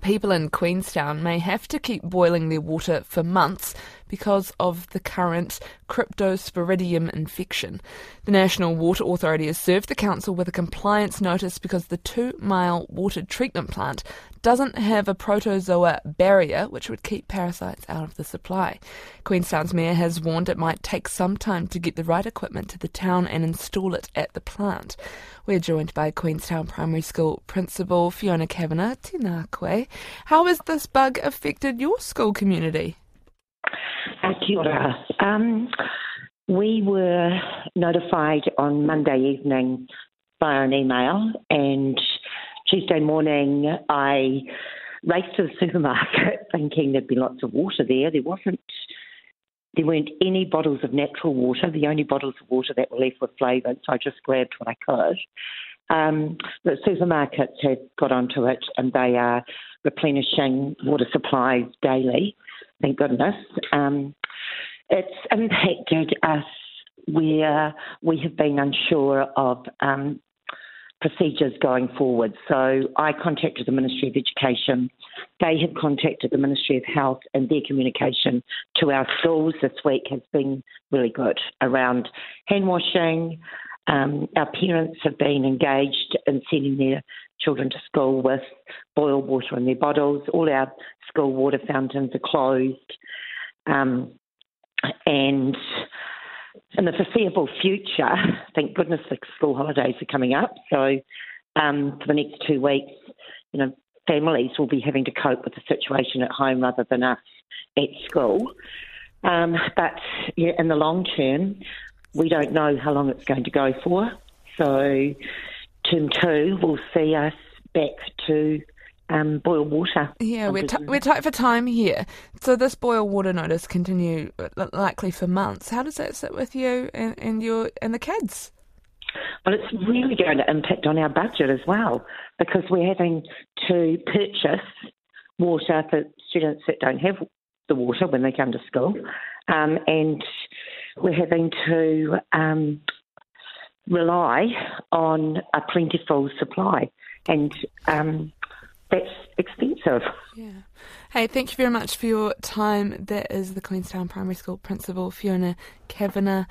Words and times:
People 0.00 0.32
in 0.32 0.48
Queenstown 0.48 1.22
may 1.22 1.38
have 1.38 1.68
to 1.68 1.78
keep 1.78 2.02
boiling 2.02 2.48
their 2.48 2.60
water 2.60 3.02
for 3.04 3.22
months 3.22 3.74
because 4.10 4.52
of 4.60 4.86
the 4.90 5.00
current 5.00 5.60
cryptosporidium 5.88 7.08
infection. 7.14 7.80
The 8.26 8.32
National 8.32 8.76
Water 8.76 9.04
Authority 9.06 9.46
has 9.46 9.56
served 9.56 9.88
the 9.88 9.94
council 9.94 10.34
with 10.34 10.48
a 10.48 10.52
compliance 10.52 11.20
notice 11.20 11.58
because 11.58 11.86
the 11.86 11.96
two 11.96 12.34
mile 12.38 12.86
water 12.90 13.22
treatment 13.22 13.70
plant 13.70 14.02
doesn't 14.42 14.78
have 14.78 15.06
a 15.06 15.14
protozoa 15.14 16.00
barrier 16.04 16.66
which 16.68 16.88
would 16.88 17.02
keep 17.02 17.28
parasites 17.28 17.84
out 17.88 18.04
of 18.04 18.16
the 18.16 18.24
supply. 18.24 18.78
Queenstown's 19.24 19.74
mayor 19.74 19.94
has 19.94 20.20
warned 20.20 20.48
it 20.48 20.58
might 20.58 20.82
take 20.82 21.08
some 21.08 21.36
time 21.36 21.66
to 21.68 21.78
get 21.78 21.96
the 21.96 22.04
right 22.04 22.26
equipment 22.26 22.68
to 22.70 22.78
the 22.78 22.88
town 22.88 23.26
and 23.26 23.44
install 23.44 23.94
it 23.94 24.08
at 24.14 24.32
the 24.32 24.40
plant. 24.40 24.96
We're 25.46 25.58
joined 25.58 25.94
by 25.94 26.10
Queenstown 26.10 26.66
Primary 26.66 27.02
School 27.02 27.42
Principal 27.46 28.10
Fiona 28.10 28.46
Cavanagh. 28.46 28.96
Tēnā 29.02 29.50
koe. 29.50 29.86
How 30.26 30.46
has 30.46 30.58
this 30.66 30.86
bug 30.86 31.18
affected 31.18 31.80
your 31.80 32.00
school 32.00 32.32
community? 32.32 32.96
Kia 34.46 34.58
ora. 34.58 35.06
Um, 35.20 35.68
we 36.48 36.82
were 36.84 37.38
notified 37.76 38.42
on 38.58 38.86
Monday 38.86 39.36
evening 39.38 39.86
via 40.40 40.62
an 40.62 40.72
email, 40.72 41.32
and 41.50 42.00
Tuesday 42.68 43.00
morning 43.00 43.76
I 43.88 44.40
raced 45.04 45.36
to 45.36 45.44
the 45.44 45.50
supermarket 45.60 46.46
thinking 46.52 46.92
there'd 46.92 47.06
be 47.06 47.16
lots 47.16 47.42
of 47.42 47.52
water 47.52 47.84
there. 47.86 48.10
There 48.10 48.22
wasn't. 48.22 48.60
There 49.76 49.86
weren't 49.86 50.10
any 50.20 50.44
bottles 50.44 50.80
of 50.82 50.92
natural 50.92 51.32
water. 51.32 51.70
The 51.70 51.86
only 51.86 52.02
bottles 52.02 52.34
of 52.42 52.50
water 52.50 52.74
that 52.76 52.90
were 52.90 52.98
left 52.98 53.20
were 53.20 53.30
flavoured, 53.38 53.78
so 53.84 53.92
I 53.92 53.98
just 53.98 54.20
grabbed 54.24 54.54
what 54.58 54.68
I 54.68 54.74
could. 54.84 55.16
Um, 55.94 56.38
the 56.64 56.76
supermarkets 56.84 57.62
have 57.62 57.78
got 57.98 58.10
onto 58.10 58.46
it 58.46 58.58
and 58.76 58.92
they 58.92 59.16
are 59.16 59.44
replenishing 59.84 60.74
water 60.84 61.06
supplies 61.12 61.64
daily, 61.82 62.36
thank 62.82 62.98
goodness. 62.98 63.34
Um, 63.72 64.14
it's 64.90 65.26
impacted 65.30 66.16
us 66.22 66.44
where 67.06 67.74
we 68.02 68.20
have 68.22 68.36
been 68.36 68.58
unsure 68.58 69.22
of 69.36 69.64
um, 69.80 70.20
procedures 71.00 71.54
going 71.62 71.88
forward. 71.96 72.34
So 72.46 72.82
I 72.96 73.12
contacted 73.12 73.66
the 73.66 73.72
Ministry 73.72 74.08
of 74.08 74.16
Education. 74.16 74.90
They 75.40 75.58
have 75.60 75.74
contacted 75.80 76.30
the 76.30 76.38
Ministry 76.38 76.76
of 76.76 76.84
Health, 76.84 77.20
and 77.32 77.48
their 77.48 77.62
communication 77.66 78.42
to 78.76 78.90
our 78.90 79.06
schools 79.20 79.54
this 79.62 79.72
week 79.84 80.02
has 80.10 80.20
been 80.32 80.62
really 80.90 81.08
good 81.08 81.38
around 81.62 82.08
hand 82.46 82.66
washing, 82.66 83.40
um, 83.90 84.28
our 84.36 84.50
parents 84.52 85.00
have 85.02 85.18
been 85.18 85.44
engaged 85.44 86.16
in 86.26 86.42
sending 86.50 86.76
their 86.76 87.02
children 87.40 87.70
to 87.70 87.76
school 87.86 88.22
with 88.22 88.42
boiled 88.94 89.26
water 89.26 89.56
in 89.56 89.64
their 89.64 89.74
bottles. 89.74 90.22
All 90.32 90.48
our 90.48 90.72
school 91.08 91.32
water 91.32 91.58
fountains 91.66 92.10
are 92.14 92.20
closed. 92.22 92.76
Um, 93.66 94.12
and 95.06 95.56
in 96.78 96.84
the 96.84 96.92
foreseeable 96.92 97.48
future, 97.60 98.14
thank 98.54 98.74
goodness 98.74 99.00
the 99.10 99.18
school 99.36 99.54
holidays 99.54 99.94
are 100.00 100.06
coming 100.10 100.34
up. 100.34 100.54
So 100.72 101.00
um, 101.56 101.98
for 102.00 102.06
the 102.06 102.14
next 102.14 102.46
two 102.46 102.60
weeks, 102.60 102.92
you 103.52 103.58
know, 103.58 103.72
families 104.06 104.50
will 104.58 104.66
be 104.66 104.80
having 104.80 105.04
to 105.04 105.10
cope 105.10 105.44
with 105.44 105.54
the 105.54 105.62
situation 105.68 106.22
at 106.22 106.30
home 106.30 106.60
rather 106.60 106.86
than 106.88 107.02
us 107.02 107.18
at 107.76 107.88
school. 108.08 108.52
Um, 109.22 109.56
but 109.76 110.00
yeah, 110.36 110.52
in 110.58 110.68
the 110.68 110.76
long 110.76 111.04
term, 111.04 111.60
we 112.14 112.28
don't 112.28 112.52
know 112.52 112.76
how 112.76 112.92
long 112.92 113.10
it's 113.10 113.24
going 113.24 113.44
to 113.44 113.50
go 113.50 113.72
for. 113.84 114.10
So, 114.56 115.14
term 115.90 116.08
two 116.08 116.58
will 116.62 116.78
see 116.94 117.14
us 117.14 117.34
back 117.72 117.90
to 118.26 118.60
um, 119.10 119.40
boil 119.40 119.64
water. 119.64 120.12
Yeah, 120.20 120.48
we're, 120.48 120.66
t- 120.66 120.84
we're 120.84 121.00
tight 121.00 121.22
for 121.22 121.30
time 121.30 121.66
here. 121.66 122.06
So 122.40 122.56
this 122.56 122.74
boil 122.74 123.06
water 123.08 123.32
notice 123.32 123.66
continue 123.66 124.32
uh, 124.38 124.68
likely 124.72 125.10
for 125.10 125.26
months. 125.26 125.68
How 125.68 125.82
does 125.82 125.96
that 125.96 126.16
sit 126.16 126.32
with 126.34 126.54
you 126.54 126.88
and, 126.94 127.18
and 127.18 127.42
your 127.42 127.70
and 127.82 127.92
the 127.92 127.98
kids? 127.98 128.52
Well, 129.44 129.54
it's 129.54 129.72
really 129.88 130.14
going 130.14 130.38
to 130.38 130.48
impact 130.48 130.86
on 130.86 130.96
our 130.96 131.08
budget 131.08 131.50
as 131.50 131.60
well 131.66 132.06
because 132.38 132.62
we're 132.70 132.86
having 132.86 133.24
to 133.68 133.98
purchase 134.06 134.66
water 135.38 135.82
for 135.90 136.02
students 136.28 136.62
that 136.66 136.78
don't 136.80 136.98
have 136.98 137.16
the 137.68 137.74
water 137.74 138.06
when 138.06 138.22
they 138.22 138.32
come 138.32 138.52
to 138.52 138.58
school, 138.66 138.94
um, 139.48 139.78
and 139.86 140.22
we're 140.96 141.12
having 141.12 141.50
to 141.66 142.18
um, 142.32 142.80
rely 143.88 144.46
on 144.92 145.38
a 145.54 145.60
plentiful 145.72 146.28
supply, 146.38 146.90
and 147.26 147.52
um, 147.88 148.32
that's 148.90 149.10
expensive. 149.38 150.02
Yeah. 150.36 150.62
Hey, 151.10 151.26
thank 151.26 151.50
you 151.50 151.56
very 151.56 151.70
much 151.70 151.96
for 151.96 152.06
your 152.06 152.34
time. 152.42 152.96
That 152.98 153.30
is 153.30 153.54
the 153.54 153.60
Queenstown 153.60 154.08
Primary 154.08 154.34
School 154.34 154.58
Principal, 154.58 155.10
Fiona 155.10 155.56
Cavanagh. 155.88 156.44